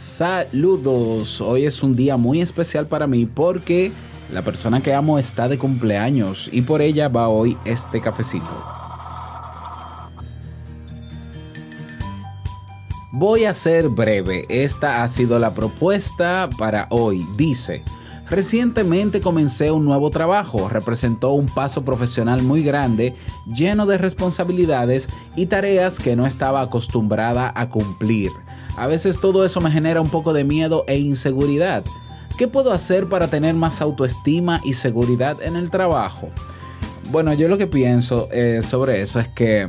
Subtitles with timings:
[0.00, 3.90] Saludos, hoy es un día muy especial para mí porque
[4.32, 8.46] la persona que amo está de cumpleaños y por ella va hoy este cafecito.
[13.10, 17.26] Voy a ser breve, esta ha sido la propuesta para hoy.
[17.36, 17.82] Dice,
[18.30, 25.46] Recientemente comencé un nuevo trabajo, representó un paso profesional muy grande, lleno de responsabilidades y
[25.46, 28.30] tareas que no estaba acostumbrada a cumplir.
[28.78, 31.82] A veces todo eso me genera un poco de miedo e inseguridad.
[32.38, 36.28] ¿Qué puedo hacer para tener más autoestima y seguridad en el trabajo?
[37.10, 39.68] Bueno, yo lo que pienso eh, sobre eso es que...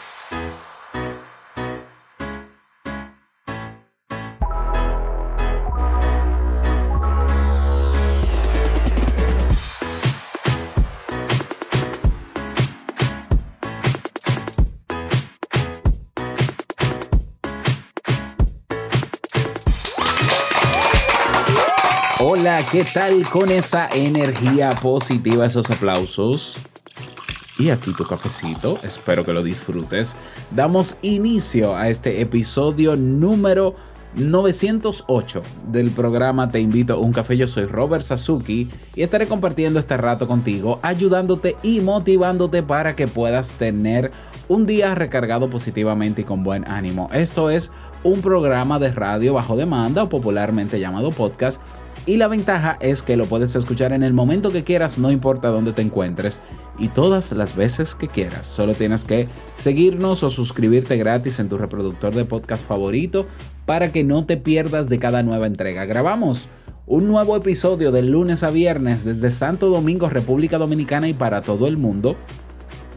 [22.23, 26.55] Hola, ¿qué tal con esa energía positiva, esos aplausos?
[27.57, 30.13] Y aquí tu cafecito, espero que lo disfrutes.
[30.51, 33.75] Damos inicio a este episodio número
[34.13, 37.35] 908 del programa Te invito a un café.
[37.35, 43.07] Yo soy Robert Sasuki y estaré compartiendo este rato contigo, ayudándote y motivándote para que
[43.07, 44.11] puedas tener
[44.47, 47.07] un día recargado positivamente y con buen ánimo.
[47.13, 47.71] Esto es
[48.03, 51.59] un programa de radio bajo demanda o popularmente llamado podcast
[52.05, 55.49] y la ventaja es que lo puedes escuchar en el momento que quieras, no importa
[55.49, 56.39] dónde te encuentres
[56.79, 58.45] y todas las veces que quieras.
[58.45, 63.27] Solo tienes que seguirnos o suscribirte gratis en tu reproductor de podcast favorito
[63.65, 65.85] para que no te pierdas de cada nueva entrega.
[65.85, 66.49] Grabamos
[66.87, 71.67] un nuevo episodio de lunes a viernes desde Santo Domingo, República Dominicana y para todo
[71.67, 72.15] el mundo.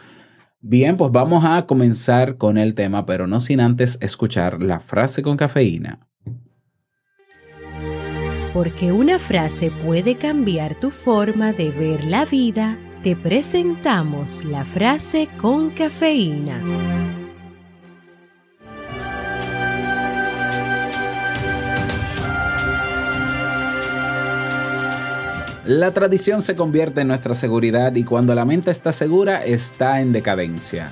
[0.60, 5.24] Bien, pues vamos a comenzar con el tema, pero no sin antes escuchar la frase
[5.24, 6.08] con cafeína.
[8.54, 15.30] Porque una frase puede cambiar tu forma de ver la vida, te presentamos la frase
[15.40, 17.21] con cafeína.
[25.74, 30.12] La tradición se convierte en nuestra seguridad y cuando la mente está segura está en
[30.12, 30.92] decadencia.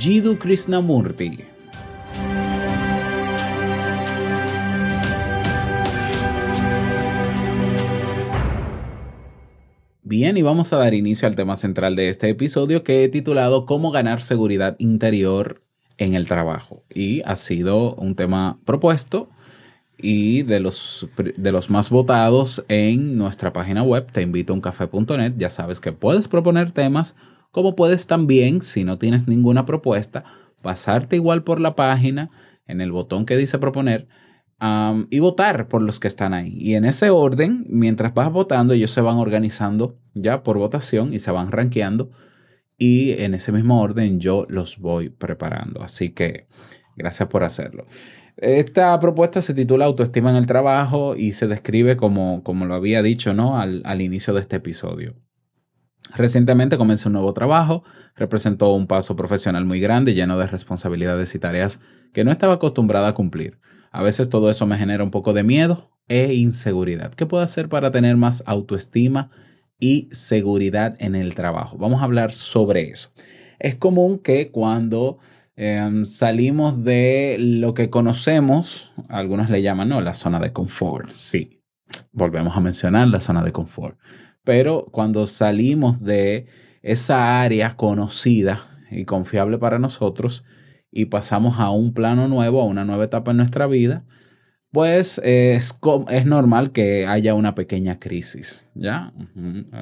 [0.00, 1.44] Jiddu Krishnamurti.
[10.02, 13.64] Bien, y vamos a dar inicio al tema central de este episodio que he titulado
[13.64, 15.62] Cómo ganar seguridad interior
[15.98, 16.82] en el trabajo.
[16.92, 19.28] Y ha sido un tema propuesto
[19.98, 25.34] y de los, de los más votados en nuestra página web, te invito a uncafé.net.
[25.36, 27.16] Ya sabes que puedes proponer temas,
[27.50, 30.24] como puedes también, si no tienes ninguna propuesta,
[30.62, 32.30] pasarte igual por la página
[32.66, 34.08] en el botón que dice proponer
[35.10, 36.56] y votar por los que están ahí.
[36.58, 41.18] Y en ese orden, mientras vas votando, ellos se van organizando ya por votación y
[41.18, 42.10] se van rankeando.
[42.78, 45.82] Y en ese mismo orden yo los voy preparando.
[45.82, 46.46] Así que
[46.96, 47.86] gracias por hacerlo.
[48.36, 53.02] Esta propuesta se titula Autoestima en el trabajo y se describe como, como lo había
[53.02, 53.58] dicho ¿no?
[53.58, 55.14] al, al inicio de este episodio.
[56.14, 57.82] Recientemente comencé un nuevo trabajo,
[58.14, 61.80] representó un paso profesional muy grande, lleno de responsabilidades y tareas
[62.12, 63.58] que no estaba acostumbrada a cumplir.
[63.90, 67.14] A veces todo eso me genera un poco de miedo e inseguridad.
[67.14, 69.30] ¿Qué puedo hacer para tener más autoestima
[69.80, 71.78] y seguridad en el trabajo?
[71.78, 73.10] Vamos a hablar sobre eso.
[73.58, 75.18] Es común que cuando
[75.56, 80.00] em, salimos de lo que conocemos, algunos le llaman, ¿no?
[80.00, 81.10] La zona de confort.
[81.10, 81.62] Sí,
[82.12, 83.98] volvemos a mencionar la zona de confort.
[84.44, 86.46] Pero cuando salimos de
[86.82, 88.60] esa área conocida
[88.90, 90.44] y confiable para nosotros
[90.92, 94.04] y pasamos a un plano nuevo, a una nueva etapa en nuestra vida,
[94.70, 95.78] pues es,
[96.10, 99.12] es normal que haya una pequeña crisis, ¿ya?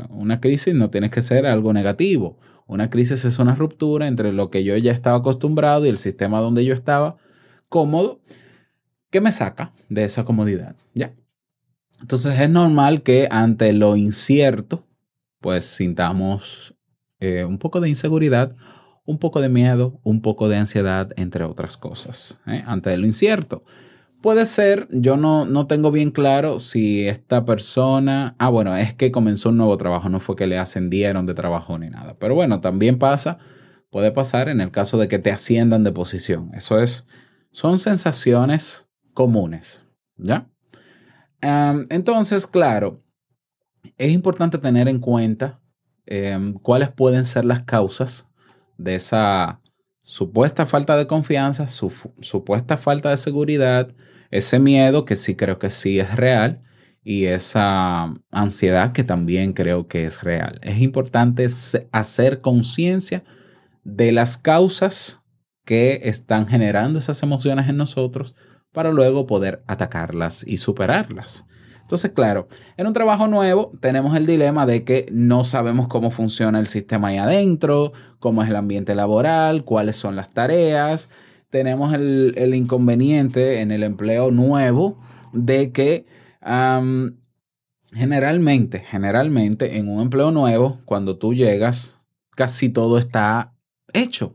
[0.09, 2.39] Una crisis no tiene que ser algo negativo.
[2.67, 6.41] Una crisis es una ruptura entre lo que yo ya estaba acostumbrado y el sistema
[6.41, 7.17] donde yo estaba
[7.69, 8.21] cómodo
[9.11, 11.15] que me saca de esa comodidad, ¿ya?
[12.01, 14.87] Entonces es normal que ante lo incierto,
[15.41, 16.75] pues sintamos
[17.21, 18.57] eh, un poco de inseguridad,
[19.05, 22.63] un poco de miedo, un poco de ansiedad, entre otras cosas, ¿eh?
[22.67, 23.65] ante lo incierto.
[24.25, 29.13] Puede ser, yo no, no tengo bien claro si esta persona, ah, bueno, es que
[29.13, 32.17] comenzó un nuevo trabajo, no fue que le ascendieron de trabajo ni nada.
[32.19, 33.37] Pero bueno, también pasa,
[33.91, 36.53] puede pasar en el caso de que te asciendan de posición.
[36.55, 37.07] Eso es,
[37.53, 39.85] son sensaciones comunes,
[40.17, 40.49] ¿ya?
[41.43, 43.03] entonces, claro,
[43.99, 45.61] es importante tener en cuenta
[46.07, 48.27] em, cuáles pueden ser las causas
[48.79, 49.61] de esa
[50.03, 51.93] supuesta falta de confianza, su,
[52.23, 53.95] supuesta falta de seguridad,
[54.35, 56.61] ese miedo que sí creo que sí es real
[57.05, 60.59] y esa ansiedad que también creo que es real.
[60.63, 61.47] Es importante
[61.93, 63.23] hacer conciencia
[63.85, 65.23] de las causas
[65.65, 68.35] que están generando esas emociones en nosotros
[68.73, 71.45] para luego poder atacarlas y superarlas.
[71.83, 76.59] Entonces, claro, en un trabajo nuevo tenemos el dilema de que no sabemos cómo funciona
[76.59, 81.09] el sistema ahí adentro, cómo es el ambiente laboral, cuáles son las tareas.
[81.55, 84.99] Tenemos el, inconveniente en el empleo nuevo
[85.33, 86.05] de que
[87.93, 92.01] generalmente, generalmente en un empleo nuevo, cuando tú llegas,
[92.33, 93.55] casi todo está
[93.93, 94.35] hecho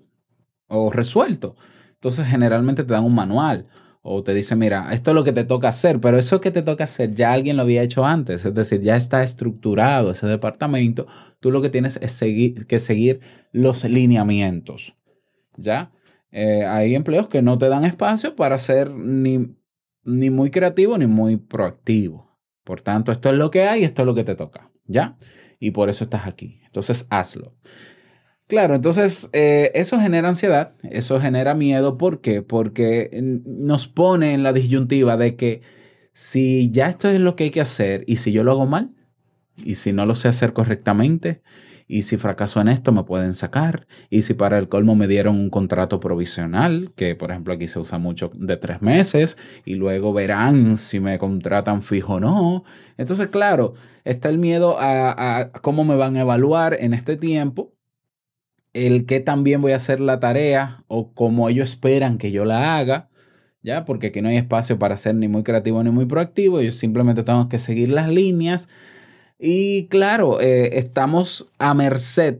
[0.70, 1.58] o resuelto.
[1.96, 3.68] Entonces, generalmente te dan un manual
[4.02, 6.62] o te dice, mira, esto es lo que te toca hacer, pero eso que te
[6.62, 11.06] toca hacer ya alguien lo había hecho antes, es decir, ya está estructurado ese departamento,
[11.42, 13.20] tú lo que tienes es seguir, que seguir
[13.52, 14.96] los lineamientos,
[15.58, 15.92] ¿ya?
[16.32, 19.56] Eh, hay empleos que no te dan espacio para ser ni,
[20.04, 22.38] ni muy creativo ni muy proactivo.
[22.64, 25.18] Por tanto, esto es lo que hay, esto es lo que te toca, ¿ya?
[25.60, 26.62] Y por eso estás aquí.
[26.66, 27.56] Entonces, hazlo.
[28.48, 31.98] Claro, entonces eh, eso genera ansiedad, eso genera miedo.
[31.98, 32.42] ¿Por qué?
[32.42, 33.12] Porque
[33.46, 35.62] nos pone en la disyuntiva de que
[36.14, 38.90] si ya esto es lo que hay que hacer y si yo lo hago mal
[39.64, 41.44] y si no lo sé hacer correctamente
[41.90, 45.36] y si fracaso en esto me pueden sacar y si para el colmo me dieron
[45.40, 50.14] un contrato provisional, que por ejemplo aquí se usa mucho de tres meses y luego
[50.14, 52.64] verán si me contratan fijo o no.
[52.98, 53.74] Entonces, claro,
[54.06, 57.74] está el miedo a cómo me van a evaluar en este tiempo
[58.74, 62.78] el que también voy a hacer la tarea o como ellos esperan que yo la
[62.78, 63.10] haga,
[63.64, 63.86] ¿ya?
[63.86, 67.24] Porque aquí no hay espacio para ser ni muy creativo ni muy proactivo, yo simplemente
[67.24, 68.70] tengo que seguir las líneas.
[69.40, 72.40] Y claro, eh, estamos a merced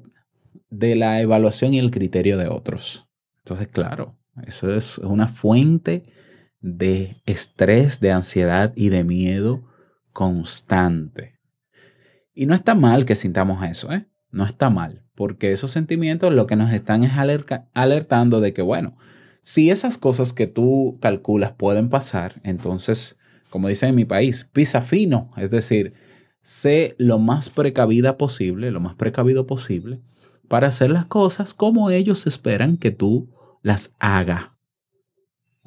[0.70, 3.08] de la evaluación y el criterio de otros.
[3.40, 4.16] Entonces, claro,
[4.46, 6.04] eso es una fuente
[6.60, 9.64] de estrés, de ansiedad y de miedo
[10.12, 11.40] constante.
[12.34, 14.06] Y no está mal que sintamos eso, ¿eh?
[14.32, 17.12] No está mal porque esos sentimientos lo que nos están es
[17.74, 18.96] alertando de que, bueno,
[19.42, 24.80] si esas cosas que tú calculas pueden pasar, entonces, como dicen en mi país, pisa
[24.80, 25.94] fino, es decir,
[26.42, 30.02] sé lo más precavida posible, lo más precavido posible,
[30.48, 33.30] para hacer las cosas como ellos esperan que tú
[33.62, 34.52] las hagas.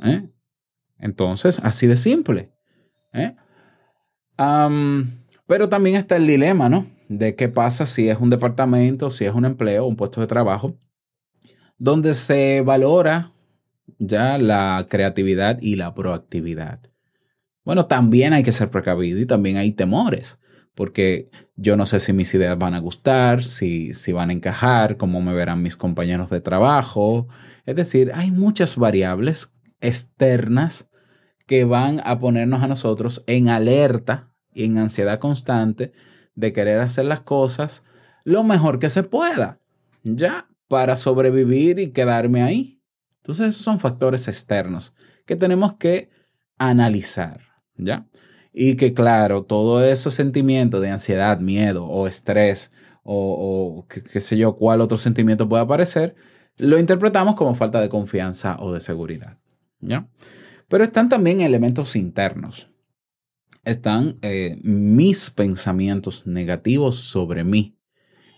[0.02, 0.28] ¿Eh?
[0.98, 2.52] Entonces, así de simple.
[3.12, 3.36] ¿eh?
[5.46, 6.86] pero también está el dilema, ¿no?
[7.18, 10.78] de qué pasa si es un departamento, si es un empleo, un puesto de trabajo,
[11.78, 13.32] donde se valora
[13.98, 16.80] ya la creatividad y la proactividad.
[17.64, 20.40] Bueno, también hay que ser precavido y también hay temores,
[20.74, 24.96] porque yo no sé si mis ideas van a gustar, si, si van a encajar,
[24.96, 27.28] cómo me verán mis compañeros de trabajo.
[27.66, 30.88] Es decir, hay muchas variables externas
[31.46, 35.92] que van a ponernos a nosotros en alerta y en ansiedad constante
[36.34, 37.84] de querer hacer las cosas
[38.24, 39.58] lo mejor que se pueda,
[40.04, 42.80] ya, para sobrevivir y quedarme ahí.
[43.18, 44.94] Entonces esos son factores externos
[45.26, 46.10] que tenemos que
[46.58, 47.40] analizar,
[47.76, 48.06] ¿ya?
[48.52, 54.56] Y que claro, todo esos sentimientos de ansiedad, miedo o estrés o, qué, sé yo,
[54.56, 56.14] cuál otro sentimiento puede aparecer,
[56.58, 59.38] lo interpretamos como falta de confianza o de seguridad,
[59.80, 60.08] ¿ya?
[60.68, 62.68] Pero están también elementos internos.
[63.64, 67.76] Están eh, mis pensamientos negativos sobre mí.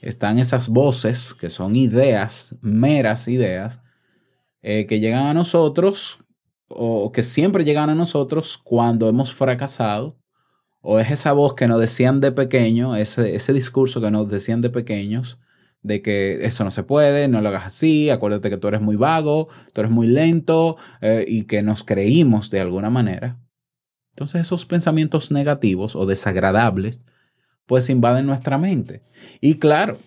[0.02, 3.80] Están esas voces que son ideas, meras ideas,
[4.62, 6.23] eh, que llegan a nosotros
[6.76, 10.16] o que siempre llegan a nosotros cuando hemos fracasado,
[10.80, 14.60] o es esa voz que nos decían de pequeño, ese, ese discurso que nos decían
[14.60, 15.38] de pequeños,
[15.82, 18.96] de que eso no se puede, no lo hagas así, acuérdate que tú eres muy
[18.96, 23.38] vago, tú eres muy lento, eh, y que nos creímos de alguna manera.
[24.12, 27.00] Entonces esos pensamientos negativos o desagradables,
[27.66, 29.02] pues invaden nuestra mente.
[29.40, 29.98] Y claro,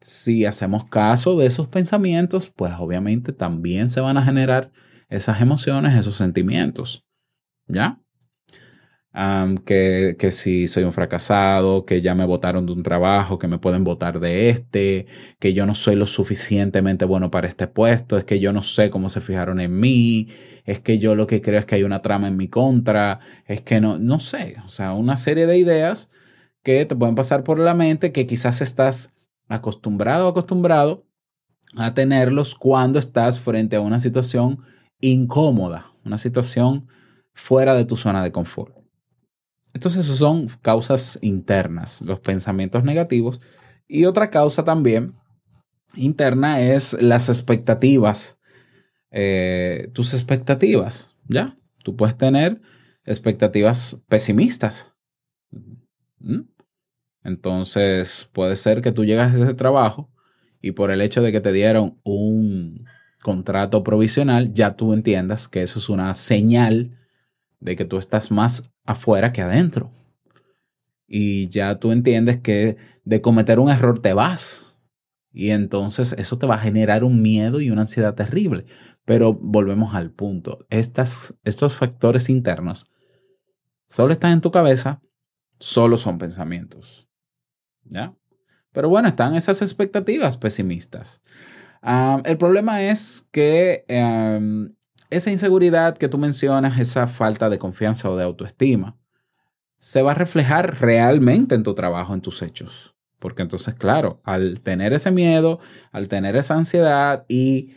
[0.00, 4.72] si hacemos caso de esos pensamientos, pues obviamente también se van a generar
[5.16, 7.04] esas emociones, esos sentimientos.
[7.66, 8.02] ¿Ya?
[9.64, 13.58] que, que, si soy un fracasado, que ya me votaron de un trabajo, que me
[13.58, 15.06] pueden votar de este,
[15.38, 18.90] que yo no soy lo suficientemente bueno para este puesto, es que yo no sé
[18.90, 20.28] cómo se fijaron en mí,
[20.64, 23.60] es que yo lo que creo es que hay una trama en mi contra, es
[23.60, 26.10] que no, no sé, o sea, una serie de ideas
[26.62, 29.12] que te pueden pasar por la mente que quizás estás
[29.48, 31.04] acostumbrado acostumbrado
[31.76, 34.60] a tenerlos cuando estás frente a una situación
[35.02, 36.88] incómoda, una situación
[37.34, 38.74] fuera de tu zona de confort.
[39.74, 43.40] Entonces, eso son causas internas, los pensamientos negativos.
[43.88, 45.14] Y otra causa también
[45.94, 48.38] interna es las expectativas,
[49.10, 51.58] eh, tus expectativas, ¿ya?
[51.84, 52.60] Tú puedes tener
[53.04, 54.92] expectativas pesimistas.
[56.20, 56.42] ¿Mm?
[57.24, 60.10] Entonces, puede ser que tú llegas a ese trabajo
[60.60, 62.86] y por el hecho de que te dieron un
[63.22, 66.98] contrato provisional, ya tú entiendas que eso es una señal
[67.60, 69.90] de que tú estás más afuera que adentro.
[71.06, 74.76] Y ya tú entiendes que de cometer un error te vas.
[75.32, 78.66] Y entonces eso te va a generar un miedo y una ansiedad terrible.
[79.04, 80.66] Pero volvemos al punto.
[80.68, 82.90] Estas, estos factores internos
[83.88, 85.00] solo están en tu cabeza,
[85.58, 87.08] solo son pensamientos.
[87.84, 88.14] ¿Ya?
[88.72, 91.22] Pero bueno, están esas expectativas pesimistas.
[91.82, 94.72] Ah, el problema es que em,
[95.10, 98.96] esa inseguridad que tú mencionas, esa falta de confianza o de autoestima,
[99.78, 102.94] se va a reflejar realmente en tu trabajo, en tus hechos.
[103.18, 105.58] Porque entonces, claro, al tener ese miedo,
[105.90, 107.74] al tener esa ansiedad y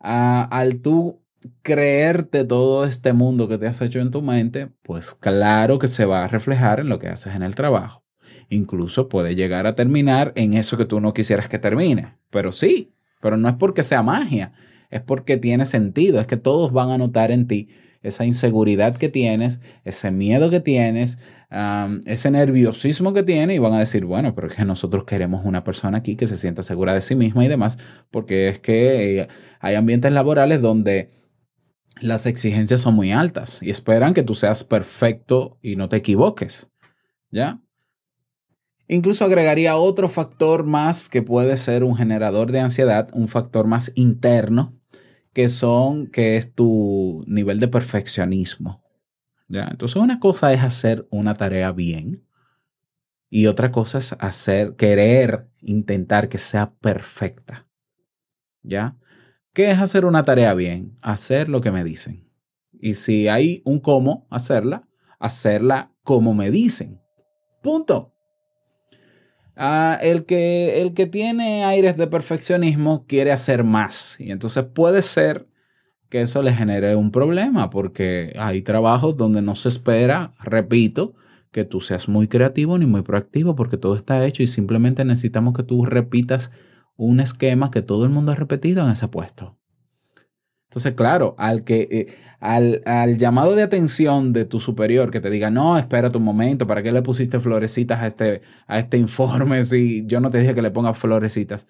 [0.00, 1.20] ah, al tú
[1.62, 6.04] creerte todo este mundo que te has hecho en tu mente, pues claro que se
[6.04, 8.04] va a reflejar en lo que haces en el trabajo.
[8.48, 12.16] Incluso puede llegar a terminar en eso que tú no quisieras que termine.
[12.30, 14.52] Pero sí, pero no es porque sea magia,
[14.90, 17.68] es porque tiene sentido, es que todos van a notar en ti
[18.02, 21.18] esa inseguridad que tienes, ese miedo que tienes,
[22.06, 25.64] ese nerviosismo que tienes y van a decir, bueno, pero es que nosotros queremos una
[25.64, 27.78] persona aquí que se sienta segura de sí misma y demás,
[28.10, 29.28] porque es que eh,
[29.60, 31.10] hay ambientes laborales donde
[32.00, 36.70] las exigencias son muy altas y esperan que tú seas perfecto y no te equivoques,
[37.30, 37.60] ¿ya?
[38.88, 43.92] Incluso agregaría otro factor más que puede ser un generador de ansiedad, un factor más
[43.94, 44.74] interno,
[45.34, 48.82] que son, que es tu nivel de perfeccionismo.
[49.46, 49.68] ¿ya?
[49.70, 52.24] Entonces una cosa es hacer una tarea bien
[53.30, 57.66] y otra cosa es hacer, querer intentar que sea perfecta.
[58.62, 58.96] ¿Ya?
[59.52, 60.96] ¿Qué es hacer una tarea bien?
[61.02, 62.30] Hacer lo que me dicen.
[62.72, 67.00] Y si hay un cómo hacerla, hacerla como me dicen.
[67.62, 68.14] Punto.
[69.60, 74.14] Ah, el, que, el que tiene aires de perfeccionismo quiere hacer más.
[74.20, 75.48] Y entonces puede ser
[76.08, 81.14] que eso le genere un problema porque hay trabajos donde no se espera, repito,
[81.50, 85.54] que tú seas muy creativo ni muy proactivo porque todo está hecho y simplemente necesitamos
[85.54, 86.52] que tú repitas
[86.96, 89.57] un esquema que todo el mundo ha repetido en ese puesto.
[90.68, 92.06] Entonces, claro, al, que, eh,
[92.40, 96.66] al, al, llamado de atención de tu superior que te diga, no, espera tu momento,
[96.66, 100.54] ¿para qué le pusiste florecitas a este, a este informe si yo no te dije
[100.54, 101.66] que le ponga florecitas?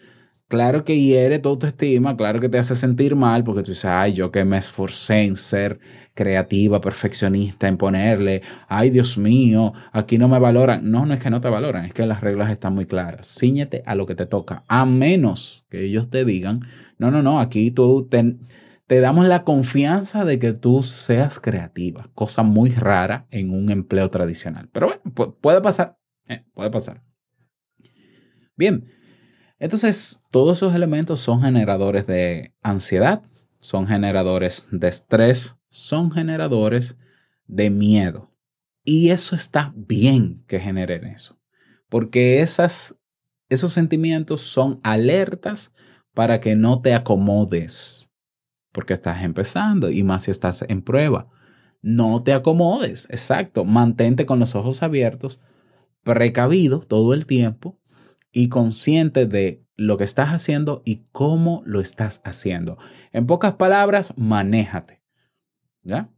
[0.49, 4.15] Claro que hiere tu autoestima, claro que te hace sentir mal porque tú dices, ay,
[4.15, 5.79] yo que me esforcé en ser
[6.15, 10.91] creativa, perfeccionista, en ponerle, ay, Dios mío, aquí no me valoran.
[10.91, 13.33] No, no es que no te valoran, es que las reglas están muy claras.
[13.39, 16.61] Cíñete a lo que te toca, a menos que ellos te digan,
[16.99, 18.41] no, no, no, aquí tú ten
[18.89, 24.11] te damos la confianza de que tú seas creativa, cosa muy rara en un empleo
[24.11, 24.71] tradicional.
[24.73, 27.05] Pero bueno, puede pasar, eh, puede pasar.
[28.57, 28.91] Bien,
[29.59, 33.23] entonces todos esos elementos son generadores de ansiedad,
[33.61, 36.97] son generadores de estrés, son generadores
[37.47, 38.35] de miedo.
[38.85, 41.39] Y eso está bien que generen eso,
[41.91, 42.97] porque esas,
[43.51, 45.75] esos sentimientos son alertas
[46.15, 48.08] para que no te acomodes
[48.79, 51.27] porque estás empezando y más si estás en prueba.
[51.83, 55.41] No te acomodes, exacto, mantente con los ojos abiertos,
[56.05, 57.81] precavido todo el tiempo
[58.31, 62.79] y consciente de lo que estás haciendo y cómo lo estás haciendo.
[63.11, 65.03] En pocas palabras, manéjate.
[65.83, 66.13] ¿Ya?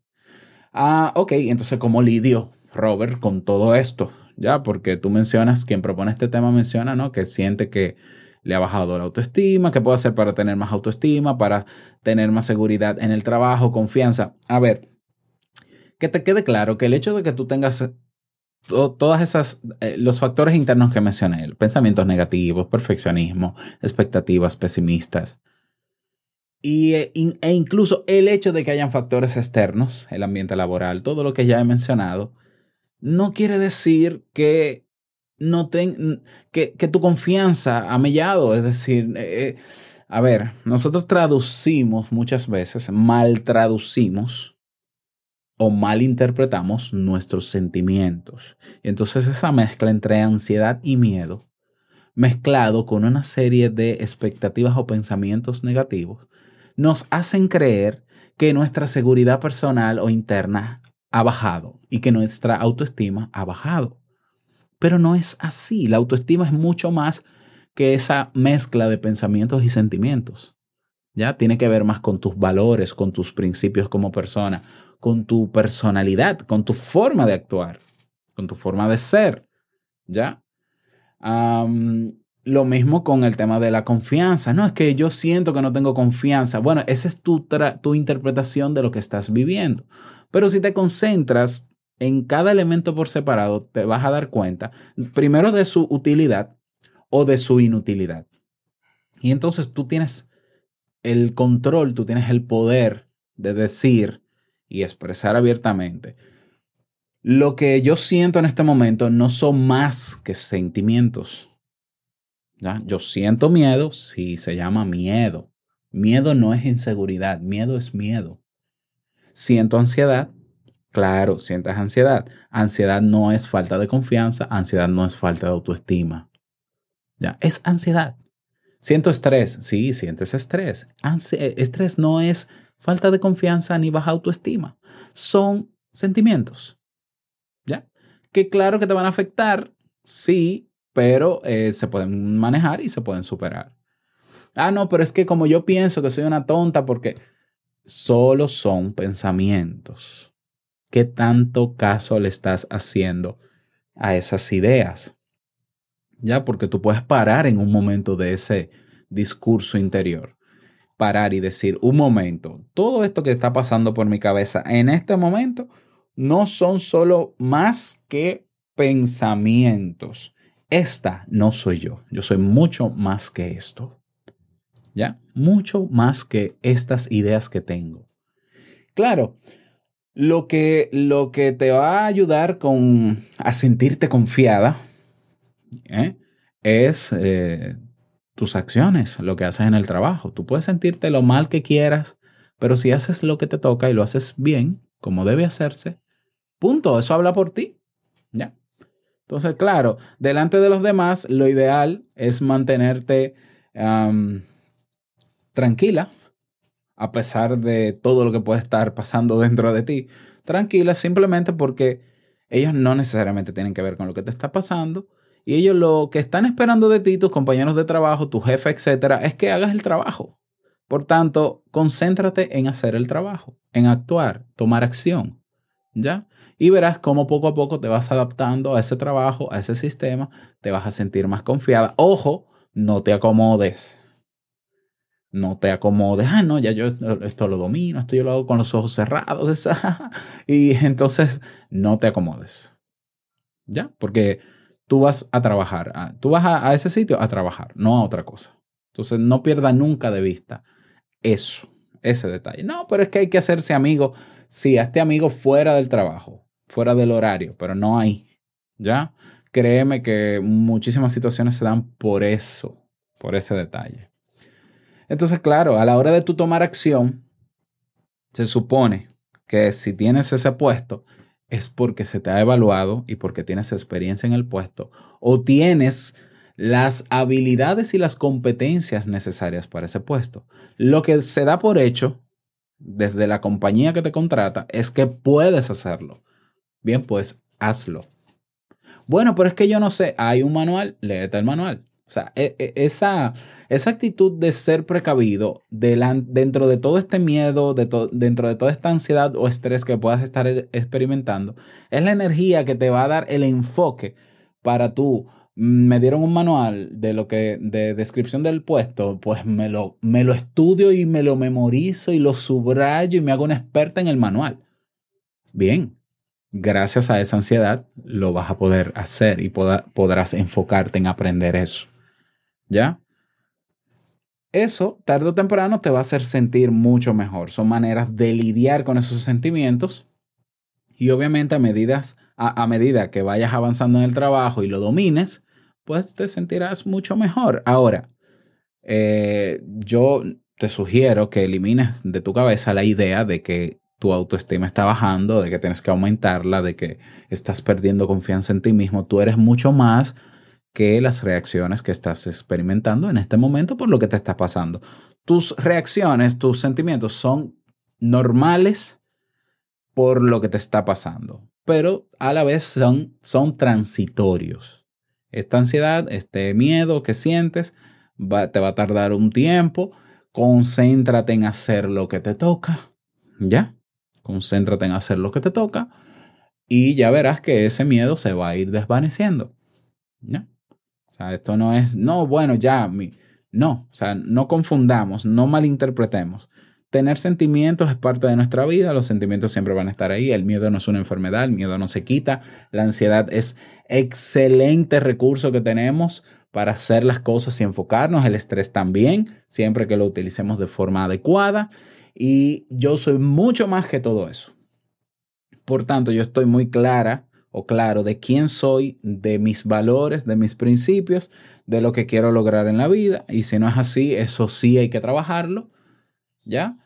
[0.71, 4.13] Ah, ok, entonces, ¿cómo lidio Robert con todo esto?
[4.37, 4.63] ¿Ya?
[4.63, 7.11] Porque tú mencionas, quien propone este tema menciona, ¿no?
[7.11, 7.97] Que siente que
[8.43, 11.67] le ha bajado la autoestima, qué puedo hacer para tener más autoestima, para
[12.03, 14.35] tener más seguridad en el trabajo, confianza.
[14.49, 14.89] A ver,
[15.99, 17.93] que te quede claro que el hecho de que tú tengas eh,
[18.69, 25.41] todas esas, eh, los factores internos que mencioné, pensamientos negativos, perfeccionismo, expectativas pesimistas,
[26.63, 31.25] y, e, e incluso el hecho de que hayan factores externos, el ambiente laboral, todo
[31.25, 32.35] lo que ya he mencionado,
[33.01, 34.85] no quiere decir que
[35.41, 38.55] no ten, que, tu confianza ha mellado.
[38.55, 39.57] Es decir, eh, eh,
[40.09, 44.57] a ver, nosotros traducimos muchas veces, mal traducimos
[45.57, 48.57] o mal interpretamos nuestros sentimientos.
[48.83, 51.49] Y entonces esa mezcla entre ansiedad y miedo,
[52.15, 56.29] mezclado con una serie de expectativas o pensamientos negativos,
[56.77, 58.05] nos hacen creer
[58.37, 60.81] que nuestra seguridad personal o interna
[61.11, 64.00] ha bajado y que nuestra autoestima ha bajado.
[64.81, 65.87] Pero no es así.
[65.87, 67.23] La autoestima es mucho más
[67.75, 70.57] que esa mezcla de pensamientos y sentimientos.
[71.15, 71.37] ¿Ya?
[71.37, 74.63] Tiene que ver más con tus valores, con tus principios como persona,
[74.99, 77.79] con tu personalidad, con tu forma de actuar,
[78.35, 79.47] con tu forma de ser.
[80.07, 80.43] ¿Ya?
[82.45, 84.55] lo mismo con el tema de la confianza.
[84.55, 86.59] No, es que yo siento que no tengo confianza.
[86.59, 87.47] Bueno, esa es tu,
[87.83, 89.85] tu interpretación de lo que estás viviendo.
[90.31, 91.70] Pero si te concentras
[92.01, 94.73] en cada elemento por separado te vas a dar cuenta,
[95.15, 96.57] primero de su utilidad
[97.11, 98.27] o de su inutilidad.
[99.21, 100.29] Y entonces tú tienes
[101.03, 104.23] el control, tú tienes el poder de decir
[104.67, 106.17] y expresar abiertamente.
[107.23, 111.51] Lo que yo siento en este momento no son más que sentimientos.
[112.57, 112.83] ¿Ya?
[112.87, 115.51] Yo siento miedo, sí, se llama miedo.
[115.91, 118.41] Miedo no es inseguridad, miedo es miedo.
[119.33, 120.31] Siento ansiedad,
[120.93, 122.27] Claro, sientes ansiedad.
[122.51, 126.31] Ansiedad no es falta de confianza, ansiedad no es falta de autoestima.
[127.17, 128.17] Ya, es ansiedad.
[128.81, 130.89] Siento estrés, sí, sientes estrés.
[131.33, 132.49] Eh, estrés no es
[132.79, 134.79] falta de confianza ni baja autoestima.
[135.13, 136.79] Son sentimientos.
[137.67, 137.87] ¿Ya?
[138.33, 139.73] Que claro que te van a afectar,
[140.03, 143.77] sí, pero eh, se pueden manejar y se pueden superar.
[144.55, 147.15] Ah, no, pero es que como yo pienso que soy una tonta porque
[147.85, 150.30] solo son pensamientos
[150.91, 153.39] qué tanto caso le estás haciendo
[153.95, 155.17] a esas ideas.
[156.19, 158.71] Ya, porque tú puedes parar en un momento de ese
[159.09, 160.37] discurso interior.
[160.97, 165.17] Parar y decir, un momento, todo esto que está pasando por mi cabeza en este
[165.17, 165.69] momento
[166.15, 170.35] no son solo más que pensamientos.
[170.69, 172.05] Esta no soy yo.
[172.11, 173.99] Yo soy mucho más que esto.
[174.95, 175.21] ¿Ya?
[175.35, 178.09] Mucho más que estas ideas que tengo.
[178.95, 179.39] Claro,
[180.21, 184.77] lo que, lo que te va a ayudar con, a sentirte confiada
[185.87, 186.19] ¿eh?
[186.63, 187.79] es eh,
[188.35, 190.31] tus acciones, lo que haces en el trabajo.
[190.31, 192.19] Tú puedes sentirte lo mal que quieras,
[192.59, 195.99] pero si haces lo que te toca y lo haces bien, como debe hacerse,
[196.59, 197.79] punto, eso habla por ti.
[198.31, 198.53] ¿Ya?
[199.23, 203.37] Entonces, claro, delante de los demás, lo ideal es mantenerte
[205.55, 206.11] tranquila,
[207.01, 210.09] a pesar de todo lo que puede estar pasando dentro de ti,
[210.45, 212.03] tranquila simplemente porque
[212.51, 215.09] ellos no necesariamente tienen que ver con lo que te está pasando
[215.47, 219.23] y ellos lo que están esperando de ti, tus compañeros de trabajo, tu jefe, etcétera,
[219.23, 220.39] es que hagas el trabajo.
[220.89, 225.41] Por tanto, concéntrate en hacer el trabajo, en actuar, tomar acción,
[225.95, 226.27] ¿ya?
[226.59, 230.29] Y verás cómo poco a poco te vas adaptando a ese trabajo, a ese sistema,
[230.61, 231.95] te vas a sentir más confiada.
[231.97, 234.00] Ojo, no te acomodes
[235.33, 238.59] no te acomodes, ah, no, ya yo esto, lo domino, esto yo lo hago con
[238.59, 239.69] los ojos cerrados,
[240.47, 241.41] y entonces
[241.71, 242.79] no te acomodes,
[243.67, 243.93] ¿ya?
[243.99, 244.41] Porque
[244.87, 248.57] tú vas a trabajar, tú vas a, ese sitio a trabajar, no a otra cosa.
[248.93, 250.65] Entonces no pierda nunca de vista
[251.23, 251.69] eso,
[252.03, 252.65] ese detalle.
[252.65, 254.15] No, pero es que hay que hacerse amigo.
[254.49, 258.27] Sí, hazte amigo fuera del trabajo, fuera del horario, pero no ahí.
[258.79, 259.15] ¿Ya?
[259.53, 262.85] Créeme que muchísimas situaciones se dan por eso,
[263.19, 264.10] por ese detalle.
[265.11, 267.25] Entonces, claro, a la hora de tú tomar acción,
[268.33, 269.11] se supone
[269.49, 271.05] que si tienes ese puesto,
[271.49, 276.15] es porque se te ha evaluado y porque tienes experiencia en el puesto o tienes
[276.55, 280.47] las habilidades y las competencias necesarias para ese puesto.
[280.77, 282.23] Lo que se da por hecho
[282.79, 286.23] desde la compañía que te contrata es que puedes hacerlo.
[286.83, 288.03] Bien, pues hazlo.
[289.09, 291.85] Bueno, pero es que yo no sé, hay un manual, léete el manual.
[292.11, 293.35] O sea, e, e, esa,
[293.69, 299.37] esa actitud de ser precavido dentro de todo este miedo, dentro de toda esta ansiedad
[299.37, 301.55] o estrés que puedas estar e, experimentando,
[301.93, 304.17] es la energía que te va a dar el enfoque
[304.61, 305.29] para tú.
[305.55, 309.97] Mm, me dieron un manual de lo que, de descripción del puesto, pues me lo,
[310.01, 314.01] me lo estudio y me lo memorizo y lo subrayo y me hago una experta
[314.01, 314.59] en el manual.
[315.53, 315.97] Bien,
[316.51, 321.90] gracias a esa ansiedad lo vas a poder hacer y podrás enfocarte en aprender eso.
[322.71, 323.01] ¿Ya?
[324.53, 327.51] Eso, tarde o temprano, te va a hacer sentir mucho mejor.
[327.51, 330.07] Son maneras de lidiar con esos sentimientos.
[330.97, 335.45] Y obviamente a, medidas, a, medida que vayas avanzando en el trabajo y lo domines,
[335.85, 337.63] pues te sentirás mucho mejor.
[337.65, 338.09] Ahora,
[338.83, 340.23] eh, yo
[340.59, 345.43] te sugiero que elimines de tu cabeza la idea de que tu autoestima está bajando,
[345.43, 349.07] de que tienes que aumentarla, de que estás perdiendo confianza en ti mismo.
[349.07, 350.15] Tú eres mucho más
[350.73, 354.81] que las reacciones que estás experimentando en este momento por lo que te está pasando.
[355.25, 357.57] Tus reacciones, tus sentimientos son
[357.99, 359.01] normales
[359.95, 364.87] por lo que te está pasando, pero a la vez son, son transitorios.
[365.31, 367.75] Esta ansiedad, este miedo que sientes,
[368.17, 369.93] te va a tardar un tiempo.
[370.33, 372.93] Concéntrate en hacer lo que te toca.
[373.39, 373.77] ¿Ya?
[374.23, 375.89] Concéntrate en hacer lo que te toca
[376.73, 379.53] y ya verás que ese miedo se va a ir desvaneciendo.
[380.21, 380.47] ¿Ya?
[381.29, 382.91] Esto no es, no, bueno, ya,
[383.53, 386.49] no, o sea, no confundamos, no malinterpretemos.
[386.91, 390.45] Tener sentimientos es parte de nuestra vida, los sentimientos siempre van a estar ahí, el
[390.45, 392.41] miedo no es una enfermedad, el miedo no se quita,
[392.73, 393.57] la ansiedad es
[393.89, 399.97] excelente recurso que tenemos para hacer las cosas y enfocarnos, el estrés también, siempre que
[399.97, 401.71] lo utilicemos de forma adecuada
[402.15, 404.53] y yo soy mucho más que todo eso.
[405.65, 410.37] Por tanto, yo estoy muy clara o claro de quién soy, de mis valores, de
[410.37, 411.31] mis principios,
[411.67, 413.25] de lo que quiero lograr en la vida.
[413.29, 415.71] Y si no es así, eso sí hay que trabajarlo,
[416.45, 416.79] ¿ya?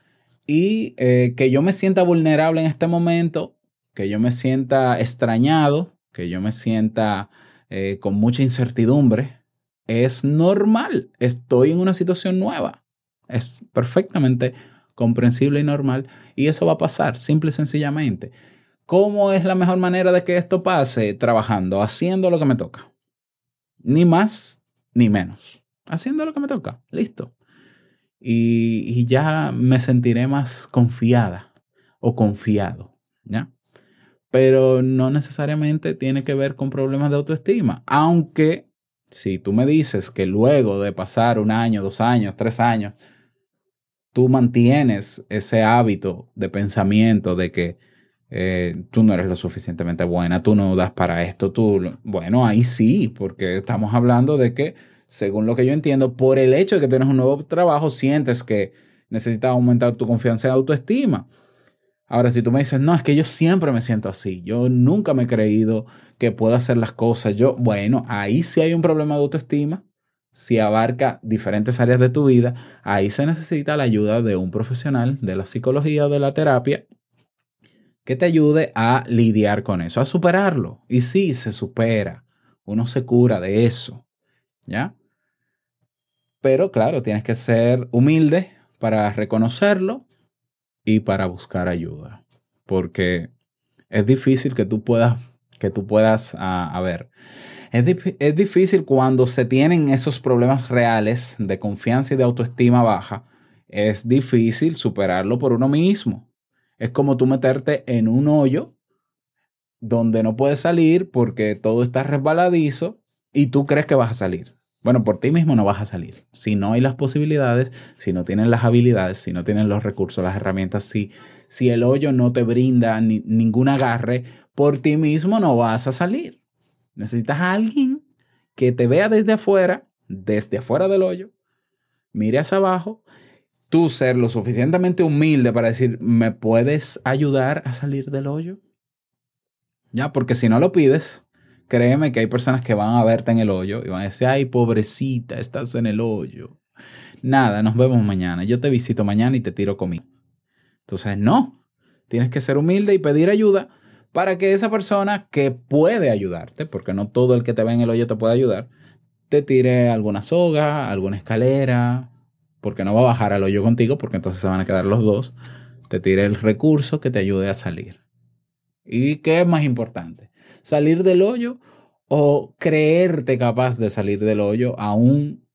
[0.46, 3.56] Y eh, que yo me sienta vulnerable en este momento,
[3.94, 7.30] que yo me sienta extrañado, que yo me sienta
[7.70, 9.40] eh, con mucha incertidumbre,
[9.86, 11.10] es normal.
[11.18, 12.84] Estoy en una situación nueva.
[13.28, 14.54] Es perfectamente
[14.94, 16.08] comprensible y normal.
[16.36, 18.32] Y eso va a pasar, simple y sencillamente.
[18.86, 21.14] ¿Cómo es la mejor manera de que esto pase?
[21.14, 22.92] Trabajando, haciendo lo que me toca.
[23.78, 25.62] Ni más ni menos.
[25.86, 26.82] Haciendo lo que me toca.
[26.90, 27.34] Listo.
[28.20, 31.52] Y, ya me sentiré más confiada
[32.00, 32.98] o confiado.
[33.24, 33.50] ¿Ya?
[34.30, 37.82] Pero no necesariamente tiene que ver con problemas de autoestima.
[37.86, 38.68] Aunque
[39.10, 42.94] si tú me dices que luego de pasar un año, dos años, tres años,
[44.12, 47.78] tú mantienes ese hábito de pensamiento de que
[48.30, 52.64] eh, tú no eres lo suficientemente buena, tú no das para esto, tú, bueno, ahí
[52.64, 54.74] sí, porque estamos hablando de que,
[55.06, 58.42] según lo que yo entiendo, por el hecho de que tienes un nuevo trabajo, sientes
[58.42, 58.72] que
[59.10, 61.28] necesitas aumentar tu confianza y autoestima.
[62.06, 65.14] Ahora, si tú me dices, no, es que yo siempre me siento así, yo nunca
[65.14, 65.86] me he creído
[66.18, 69.84] que puedo hacer las cosas, yo, bueno, ahí sí hay un problema de autoestima,
[70.32, 75.18] si abarca diferentes áreas de tu vida, ahí se necesita la ayuda de un profesional
[75.22, 76.86] de la psicología o de la terapia
[78.04, 80.82] que te ayude a lidiar con eso, a superarlo.
[80.88, 82.24] Y sí, se supera,
[82.64, 84.06] uno se cura de eso,
[84.66, 84.94] ¿ya?
[86.40, 90.06] Pero claro, tienes que ser humilde para reconocerlo
[90.84, 92.24] y para buscar ayuda,
[92.66, 93.30] porque
[93.88, 95.18] es difícil que tú puedas,
[95.58, 97.08] que tú puedas, ah, ver,
[97.72, 97.84] es,
[98.18, 103.24] es difícil cuando se tienen esos problemas reales de confianza y de autoestima baja,
[103.68, 106.28] es difícil superarlo por uno mismo.
[106.78, 108.74] Es como tú meterte en un hoyo
[109.80, 113.00] donde no puedes salir porque todo está resbaladizo
[113.32, 114.56] y tú crees que vas a salir.
[114.82, 116.26] Bueno, por ti mismo no vas a salir.
[116.32, 120.22] Si no hay las posibilidades, si no tienes las habilidades, si no tienes los recursos,
[120.22, 121.10] las herramientas, si,
[121.48, 126.42] si el hoyo no te brinda ningún agarre, por ti mismo no vas a salir.
[126.94, 128.04] Necesitas a alguien
[128.54, 131.30] que te vea desde afuera, desde afuera del hoyo,
[132.12, 133.02] mire hacia abajo
[133.74, 138.60] tú ser lo suficientemente humilde para decir, ¿me puedes ayudar a salir del hoyo?
[139.90, 141.26] Ya, porque si no lo pides,
[141.66, 144.28] créeme que hay personas que van a verte en el hoyo y van a decir,
[144.28, 146.56] ay, pobrecita, estás en el hoyo.
[147.20, 148.44] Nada, nos vemos mañana.
[148.44, 150.04] Yo te visito mañana y te tiro conmigo.
[150.82, 151.66] Entonces, no,
[152.06, 153.70] tienes que ser humilde y pedir ayuda
[154.12, 157.80] para que esa persona que puede ayudarte, porque no todo el que te ve en
[157.80, 158.68] el hoyo te puede ayudar,
[159.28, 162.13] te tire alguna soga, alguna escalera,
[162.64, 165.04] porque no va a bajar al hoyo contigo, porque entonces se van a quedar los
[165.04, 165.34] dos,
[165.90, 168.00] te tire el recurso que te ayude a salir.
[168.86, 170.30] ¿Y qué es más importante?
[170.62, 171.60] ¿Salir del hoyo
[172.08, 175.46] o creerte capaz de salir del hoyo aún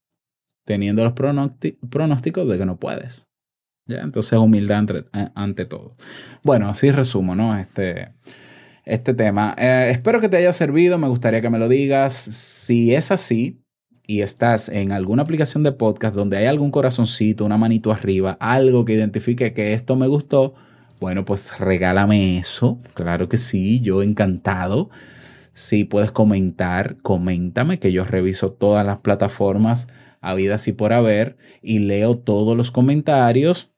[0.65, 3.27] teniendo los pronósticos de que no puedes?
[3.87, 4.01] ¿Ya?
[4.01, 5.97] Entonces humildad eh, ante, todo.
[6.43, 7.57] Bueno, así resumo, ¿no?
[7.57, 8.13] Este,
[8.85, 9.55] este tema.
[9.57, 12.13] Eh, espero que te haya servido, me gustaría que me lo digas.
[12.13, 13.63] Si es así,
[14.09, 18.83] y estás en alguna aplicación de podcast donde hay algún corazoncito, una manito arriba, algo
[18.83, 20.55] que identifique que esto me gustó,
[20.99, 22.79] bueno, pues regálame eso.
[22.95, 24.89] Claro que sí, yo encantado.
[25.53, 29.87] Si puedes comentar, coméntame que yo reviso todas las plataformas
[30.21, 33.69] habidas y por haber y leo todos los comentarios.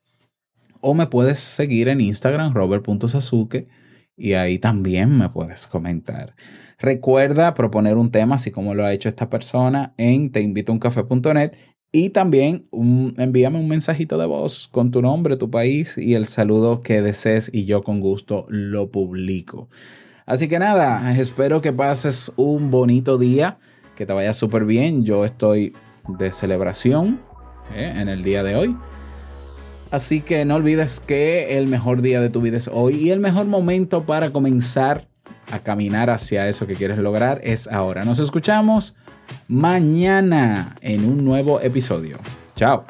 [0.80, 3.68] O me puedes seguir en Instagram, robert.sasuke,
[4.16, 6.36] y ahí también me puedes comentar.
[6.82, 11.52] Recuerda proponer un tema, así como lo ha hecho esta persona, en teinvitouncafe.net
[11.92, 12.68] y también
[13.18, 17.52] envíame un mensajito de voz con tu nombre, tu país y el saludo que desees
[17.54, 19.70] y yo con gusto lo publico.
[20.26, 23.60] Así que nada, espero que pases un bonito día,
[23.96, 25.04] que te vaya súper bien.
[25.04, 25.74] Yo estoy
[26.08, 27.22] de celebración
[27.76, 28.76] eh, en el día de hoy.
[29.92, 33.20] Así que no olvides que el mejor día de tu vida es hoy y el
[33.20, 35.11] mejor momento para comenzar
[35.52, 38.04] a caminar hacia eso que quieres lograr es ahora.
[38.04, 38.96] Nos escuchamos
[39.48, 42.18] mañana en un nuevo episodio.
[42.56, 42.86] Chao.